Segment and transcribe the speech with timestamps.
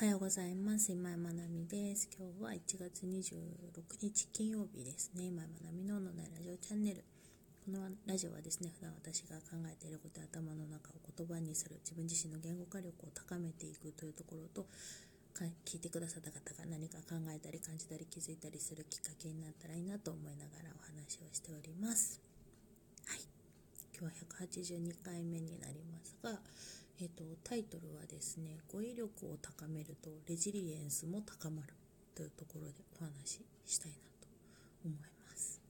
[0.00, 0.90] おはようございます。
[0.92, 2.08] 今井まなみです。
[2.08, 5.28] 今日は1月26日金曜日ですね。
[5.28, 7.04] 今井まなみのオンラインラジオチャンネル。
[7.68, 11.76] このラジオはですね普段私が考えていることや頭の中を言葉にする。
[11.84, 14.64] 自分自身の言語化力を高めていくというところと
[15.68, 22.24] 聞いてくださった方が何か考えたり感じたり気づいたりするきっかけになったらいいなと思いながらお話をしております。
[23.04, 23.20] はい。
[23.92, 26.40] 今日は182回目になりますが
[27.02, 31.72] えーと、タイトルはですね語彙力を高めるとレジリエンスも高まる
[32.14, 34.28] というところでお話ししたいなと
[34.84, 35.62] 思います、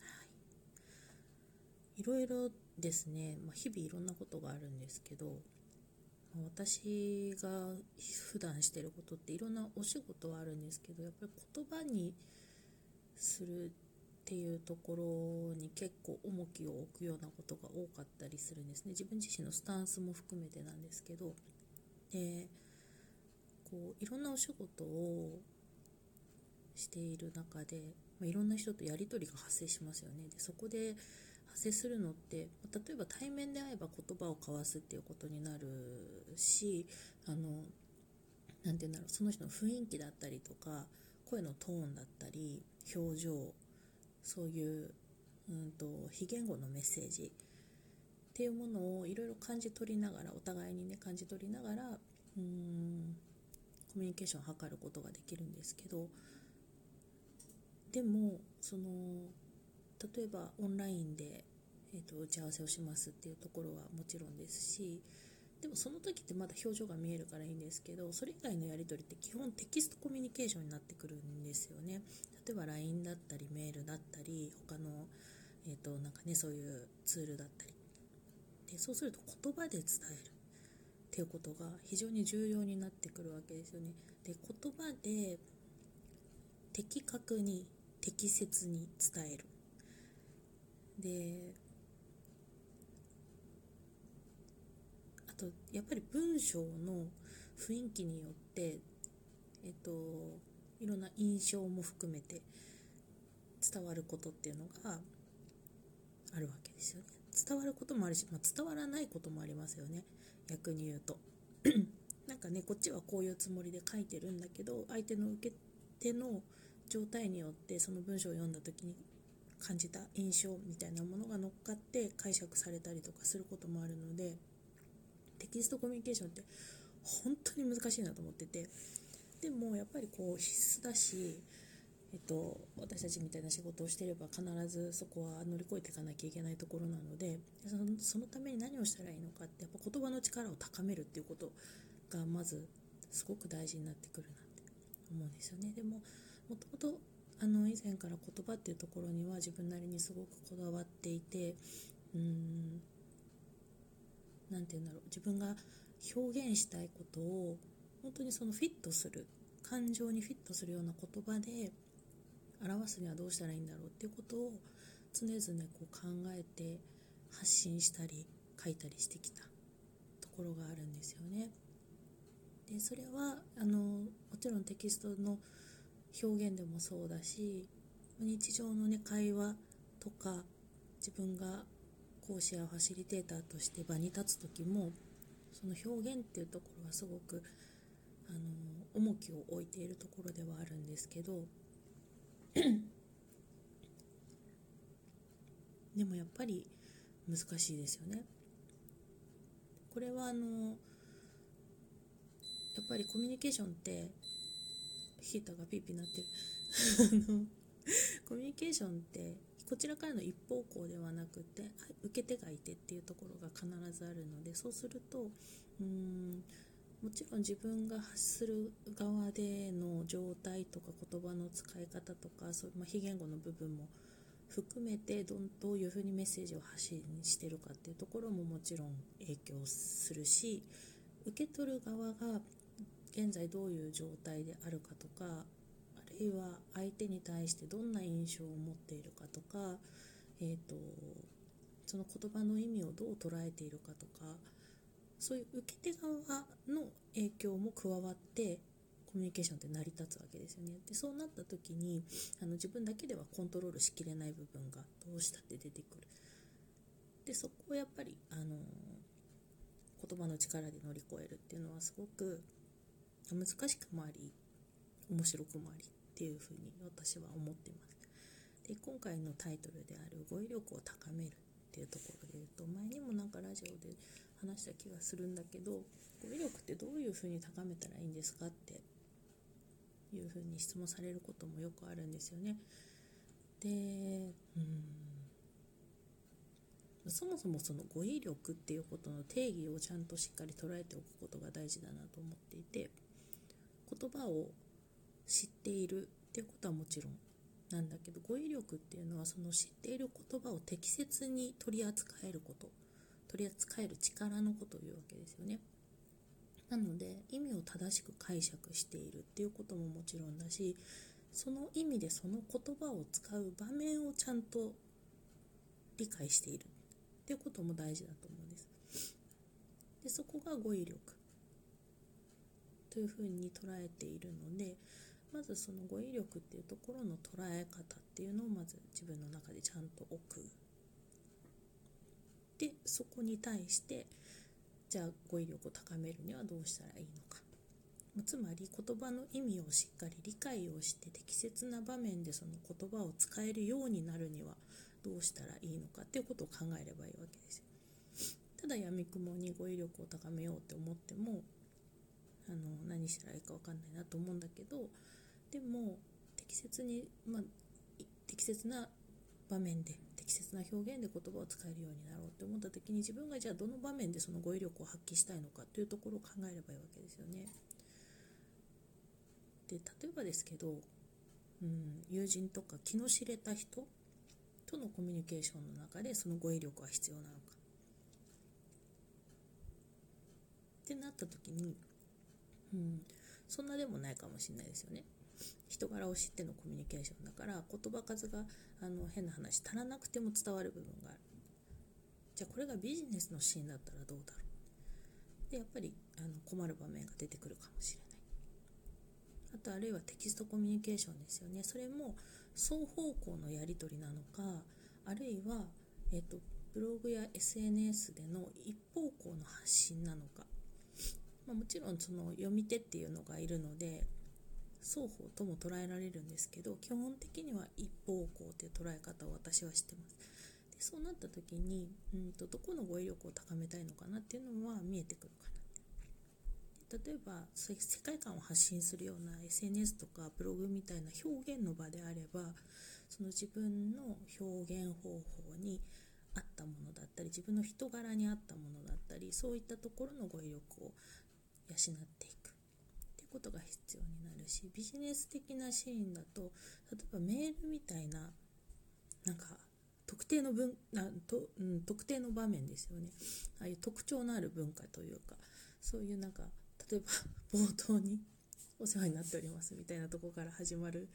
[0.00, 0.06] は
[1.98, 5.26] い、いろいろですね、まあ、日々いろんなことがあるんですけど
[6.42, 7.48] 私が
[8.32, 12.14] 普段してることっていろんなお仕事はあるんですけどやっぱり言葉に
[13.16, 13.70] する
[14.22, 14.94] っていうとこ
[15.54, 18.90] ろに結構重きを置くようなことが多かったりするんですね。
[18.90, 21.34] 自分自身のスタンスも含めてなんですけど。
[22.12, 22.46] で
[23.72, 25.40] こういろんなお仕事を
[26.76, 30.28] している中で、まあ、いろんな人とやり取りが発生しますよね。
[30.28, 30.94] でそこで
[31.46, 35.66] 発生するのってま例えば対面で会えば言葉を交わすっていうことになる
[36.36, 36.86] し
[37.26, 37.64] あの
[38.64, 40.86] なて言うんだろうその人の雰囲気だったりとか
[41.28, 42.62] 声のトーンだったり
[42.94, 43.30] 表情
[44.22, 44.90] そういう、
[45.50, 51.82] うんと、非言語のメッセージっていうものをいろいろ感じ取りながらお互いにね感じ取りながら
[52.38, 53.16] うん
[53.92, 56.08] コミュニケーションを図ることができるんですけど
[57.92, 58.80] でもその
[60.16, 61.44] 例えばオンラインで、
[61.94, 65.02] えー、と打ち合わせをしますっていうところはもちろんですし
[65.62, 72.02] でもその時ってまだ表情が見えるからいいんですけどそれ以外のやり取りって基本テキストコミュニケーションになってくるんですよね。
[72.44, 75.06] 例えば LINE だったりメールだったり他の、
[75.68, 77.72] えーとなんかね、そういうツールだったり。
[78.72, 80.32] でそうすると言葉で伝える
[81.12, 83.92] っていうことが非常に重要になってくるわけですよね。
[84.24, 85.38] で言葉で
[86.72, 87.66] 的確に
[88.00, 89.44] 適切に伝える。
[90.98, 91.54] で
[95.28, 97.06] あとやっぱり文章の
[97.58, 98.78] 雰囲気によって
[99.64, 99.90] えっと
[100.80, 102.42] いろんな印象も含めて
[103.72, 104.98] 伝わることっていうのが
[106.34, 107.06] あるわけですよね。
[107.46, 110.04] 伝わることもあるし、まあ、伝わらないこともありますよね。
[110.48, 111.16] 逆に言うと。
[112.26, 115.56] なんかねこっちはこういうつもりで書いてるんだけど相手の受け
[116.00, 116.42] 手の
[116.88, 118.94] 状態によってその文章を読んだ時に
[119.60, 124.36] 感じた印象みたいなものが乗っかって解釈されたりとかすることもあるので
[125.42, 126.42] テキストコミュニケーションって
[127.24, 128.68] 本当に難しいなと思ってて
[129.40, 131.42] でもやっぱりこう必須だし、
[132.14, 141.50] えっと、私たちみたいな仕事をしてれば必ずそこは乗り越えていかなきゃいけないところなのでそのそのために何をしたらいいのかってやっぱ言葉の力を高めるっていうこと
[142.16, 142.68] がまず
[143.10, 144.62] すごく大事になってくるなって
[145.10, 145.72] 思うんですよね。
[145.74, 145.98] でも
[146.48, 146.98] もともと
[147.42, 151.56] あの以前から言葉っていうところには自分なりにすごくこだわっていて
[152.14, 152.80] うん
[154.52, 155.56] 何て言うんだろう自分が
[156.14, 157.56] 表現したいことを
[158.02, 159.26] 本当にそのフィットする
[159.62, 161.72] 感情にフィットするような言葉で
[162.64, 164.52] 表すにはどうしたらいいんだろうっていうことを
[165.12, 166.80] 常々こう考えて
[167.32, 168.26] 発信したり
[168.62, 169.42] 書いたりしてきた
[170.20, 171.50] ところがあるんですよね。
[172.70, 174.06] でそれはあのも
[174.40, 175.38] ちろんテキストの
[176.22, 177.68] 表現でもそうだし
[178.18, 179.54] 日常のね会話
[180.00, 180.44] とか
[180.98, 181.64] 自分が
[182.32, 184.90] 講師やファシリテーターとして場に立つ時も
[185.52, 187.42] その表現っていうところはすごく
[188.30, 188.38] あの
[188.94, 191.32] 重きを置いているところではあるんですけど
[195.94, 196.64] でもやっぱり
[197.28, 198.24] 難しいですよね。
[199.92, 200.72] これはあのや
[202.80, 204.08] っぱりコミュニケーションって
[205.20, 206.26] ヒーターがピーピーなってる
[208.26, 209.36] コミュニケーションって
[209.68, 211.70] こちらからの一方向ではなくて
[212.04, 215.30] 受け手がいてっていうところが必ずあるのでそうすると
[215.80, 216.42] うん
[217.02, 223.88] もちろん自分が発する側での状態とか言葉の使い方とかそう、まあ、非言語の部分も
[224.48, 228.88] 含めてどどういうふうにメッセージを発信してるかっていうところももちろん
[229.18, 230.62] 影響するし
[231.26, 232.40] 受け取る側が
[233.12, 235.44] 現在どういう状態であるかとか
[236.18, 239.78] るいは相手に対してどんな印象を持っているかとか、
[240.40, 240.74] えーと
[241.92, 244.24] その言葉の意味をどう捉えているかとか
[245.18, 246.14] そういう受け手側
[246.66, 248.60] の影響も加わって
[249.04, 250.80] コミュニケーションって成り立つわけですよね。
[250.88, 252.02] でそうなった時に
[252.42, 256.08] あの自分だけではコントロールしきれない部分がどうしたって出てくる。
[257.26, 258.56] でそこをやっぱりあの
[260.08, 262.40] 言葉の力で乗り越えるっていうのはすごく
[263.30, 264.32] 難しくもあり
[265.10, 271.30] 面白くもありっていうふうに私は思ってますで今回のタイトルである語彙力を高めるっ
[271.72, 273.96] ていうところで言うと前にもなんかラジオで
[274.40, 275.72] 話した気がするんだけど
[276.20, 278.74] 語彙力ってどういうふうに高めたらいいんですかって
[280.14, 282.56] いうふうに質問されることもよくあるんですよね。
[283.60, 283.68] で
[284.56, 285.02] うん
[287.08, 292.90] そもそもその語彙力っていうことの定義をちゃんとしっかり捉えておくことが大事だなと思っていて
[293.90, 294.46] 言葉を
[295.26, 297.12] 知っているっていうことはもちろん
[297.70, 302.68] なんだけど語彙力っていうのはその知っている言葉を適切に取り扱えること
[303.28, 305.58] 取り扱える力のことを言うわけですよね。
[306.68, 310.74] なので意味を正しく解釈しているっていうことももちろんだし
[311.32, 314.72] その意味でその言葉を使う場面をちゃんと
[315.98, 316.66] 理解しているっ
[317.26, 319.14] ていうことも大事だと思うんです。
[320.02, 320.98] でそこが語彙力
[322.90, 324.76] というふうに捉えているので
[325.32, 330.44] まずその語彙力っていうところの捉え方っていうのをまず自分の中でちゃんと置く。
[332.58, 334.06] でそこに対して
[334.88, 337.40] じゃあ語彙力を高めるにはどうしたらいいのか。
[338.26, 344.52] つまり言葉の意味をしっかり理解をして適切な場面でその言葉を使えるようになるには
[345.02, 347.64] どうしたらいいのかっていうことを考えればいいわけですよ。
[348.60, 351.42] ただやみくもに語彙力を高めようって思っても
[352.48, 354.76] あの何したらいいか分かんないなと思うんだけど
[355.52, 355.98] でも
[356.36, 357.42] 適切に、まあ、
[358.26, 358.88] 適切な
[359.50, 367.48] 場面で適切な表現で言葉を使えるようになろうって思った時に自分がじゃあどの場面でその語彙力を発揮したいのかというところを考えればいいわけですよね。
[369.68, 370.80] で例えばですけど、
[371.62, 373.84] うん、友人とか気の知れた人
[374.66, 377.32] とのコミュニケーションの中でその語彙力は必要なのか。
[380.84, 381.76] ってなった時に、
[382.74, 383.02] うん、
[383.48, 385.04] そんなでもないかもしれないですよね。
[385.68, 388.44] 人柄を知ってのコミュニケーションだから言葉数が
[388.80, 391.20] あの変な話足らなくても伝わる部分がある。
[392.34, 394.38] じゃあこれがビジネスのシーンだったらどうだろ
[395.48, 395.50] う。
[395.50, 398.12] でやっぱりあの困る場面が出てくるかもしれない。
[399.54, 401.62] あとあるいはテキストコミュニケーションですよね。
[401.62, 402.14] それも
[402.54, 404.62] 双方向のやり取りなのか
[405.06, 405.64] あるいは、
[406.12, 406.36] えっと、
[406.74, 410.46] ブログや SNS での一方向の発信なのか、
[411.46, 414.04] まあ、もちろんその読み手っていうのがいるので
[414.82, 420.16] 双方とも捉えられるんですけど基本的には一方向という捉え方を私はしてます。
[420.74, 425.62] でそうなった時にうんとどこの語彙力を高めたいのかなっていうのは見えてくるかなって。
[426.92, 432.40] 例えば世界観を発信するような SNS とかブログみたいな表現の場であれば
[433.08, 435.22] その自分の表現方法
[435.58, 435.80] に
[436.34, 440.92] 合ったものだったり自分の人柄に合ったものだったりそういったところの語彙力を
[441.68, 442.41] 養っていく。
[443.32, 448.20] ことが必要になるしビジネス的なシーンだと例えばメールみたいな
[449.24, 449.44] なんか
[450.06, 453.12] 特定の文なと、うん、特定の場面ですよね。
[453.60, 455.36] ああいう特徴のある文化というか
[455.80, 456.42] そういうなんか
[456.90, 457.00] 例え
[457.52, 458.20] ば冒頭に
[458.78, 461.08] 「お世話になっております」みたいなとこから始まる、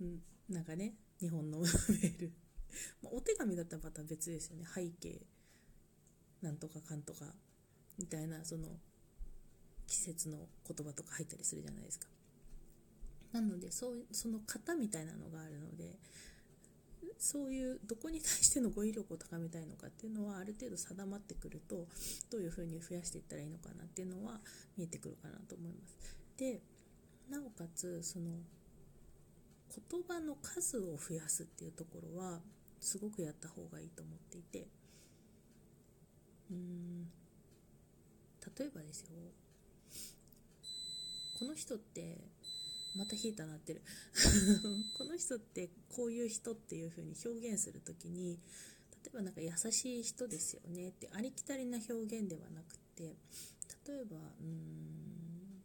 [0.00, 2.32] うん、なんかね日本のメール、
[3.02, 4.66] ま、お手紙だったらまた別ですよね。
[4.74, 5.24] 背景
[6.42, 7.26] なんとかかんとか
[7.98, 8.68] みたいなその
[9.86, 12.06] 季節の言葉とか入ったりするじゃないですか。
[13.32, 15.98] なのでそうその型みたいなのがあるので
[17.18, 21.86] そういうどこに対しての語彙力を高めたいのかっていうのはある程度定まってくると
[22.30, 24.40] どういうふうに増やしていったらいいのかなっていうのは
[24.76, 25.96] 見えてくるかなと思います。
[26.36, 26.60] で
[27.30, 28.26] なおかつその
[29.90, 32.40] 言葉の数を増やすっていうところは
[32.80, 34.68] すごくやった方がいいと思っていて
[36.50, 37.10] うーん
[38.58, 39.08] 例えばですよ
[41.38, 42.18] この人って
[42.96, 43.82] またヒーター鳴ってる。
[44.96, 48.38] この人ってこういう人っていう風に表現する時に
[49.04, 53.16] 例えばなんか優しい人ですよねってありきたりな表現ではなくて
[53.86, 55.62] 例えばうーん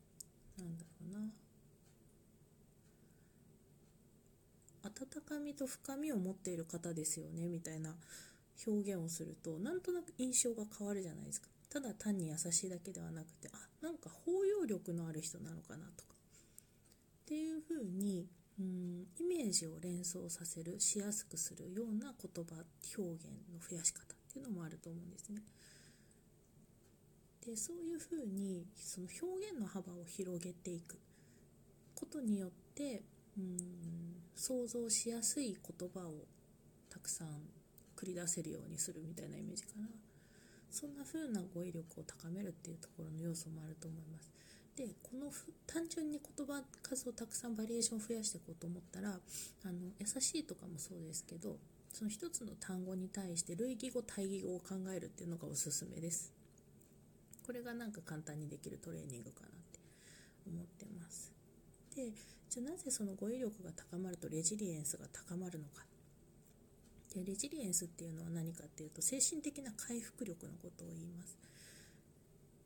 [0.58, 1.34] なんだろうな。
[4.82, 7.96] 温かみと深みを持っている方ですよねみたいな
[8.66, 11.50] 表現をするとなんとなく印象が変わるじゃないですか。
[11.70, 18.28] ただ単に優しいだけではなくてあなんか包容力のある人なのかなとかっていうふうに
[18.60, 22.56] うんイメージを連想させるしやすくするような言葉
[22.98, 23.24] 表現
[23.54, 25.42] の増やし方っていうのもあると思うんですね。
[27.46, 31.00] でそういうふうにその表現の幅を広げていく
[31.96, 33.02] ことによって
[33.38, 33.58] うん
[34.36, 36.26] 想像しやすい言葉を
[36.90, 37.28] たくさん
[37.96, 39.88] 繰り出せるようにするみたいなイメージかな。
[40.72, 44.39] そんな風な語彙力を高めるっていうところの要素もあると思います。
[44.80, 45.30] でこの
[45.68, 51.58] 単純に言葉数をたくさんバリエーションを増やしていこうと思ったらあの優しいとかもそうですけど
[51.92, 56.32] その一つの単語に対して類義語対義語を考えるっていうのがおすすめです。
[57.46, 59.80] これがなんか簡単にできるトレーニングかなって
[60.48, 61.34] 思ってます。
[61.94, 62.14] で
[62.50, 65.84] じゃあなぜその語彙力が高まるとレジリエンスが高まるのか。
[67.14, 71.38] でレジリエンスっていうのは何かっていうと精神的な回復力のことを言います。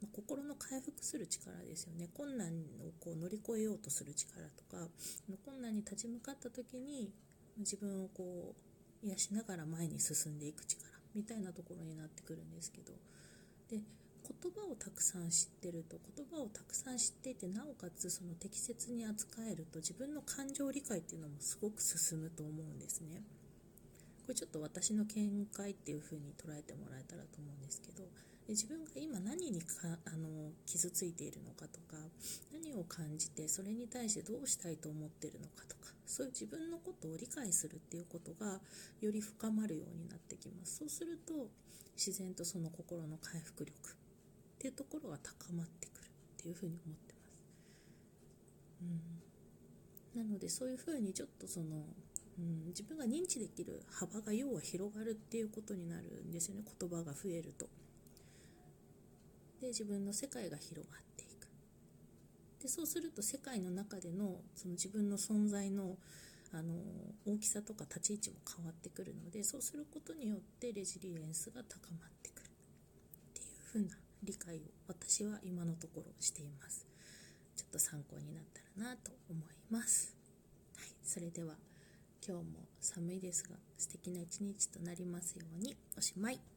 [0.03, 2.09] ま、心の回復する力ですよね。
[2.13, 2.49] 困難
[2.81, 4.89] をこう乗り越えようとする力とか
[5.45, 7.11] 困難に立ち向かった時に
[7.57, 8.55] 自分をこ
[9.03, 12.93] う癒しながら前に進んでいく力みたいなところになってくるんですけど。
[13.69, 13.81] で
[14.41, 23.21] 言葉をたくさん知ってると言葉をたくさん知っていてなおかつその適切に扱えると自分の感情理解っていうのもすごく進むと思うんですね。
[24.21, 28.07] これちょっと私の見解っていう風に捉えてもらえたらと思うんですけど。
[28.49, 31.97] 自分が今何にかあの傷ついているのかとか
[32.51, 38.59] 何を感じてそれに対してどうしたいと思ってるのかとかそういう自分のことを理解するっていうことが
[39.01, 40.79] より深まるようになってきます。
[40.79, 41.49] そうすると
[41.95, 43.75] 自然とその心の回復力っ
[44.59, 46.09] ていうところが高まってくるっ
[46.41, 47.31] ていうふうに思ってます、
[50.15, 51.85] うん、なのでそういうふうにちょっとその
[52.39, 56.63] うん、自分が認知できる幅が要は広がるっていうことになるんですよね。
[56.79, 57.67] 言葉が増えると。
[59.63, 61.47] で自分の世界が広がっていく。
[62.61, 65.97] でそうすると世界の中でのその自分の存在の
[66.55, 66.75] あの
[67.25, 76.85] 大きさとか立ち位置も変わってくるのでそうすることによってレジリエンスが高まってくるっていう風な理解を私は今のところしています。
[77.55, 80.15] ちょっと参考になったらなと思います。
[80.77, 80.89] はい。
[81.03, 81.55] それでは
[82.25, 86.52] 今日も寒いですが素敵な一日となりますようにおしまい。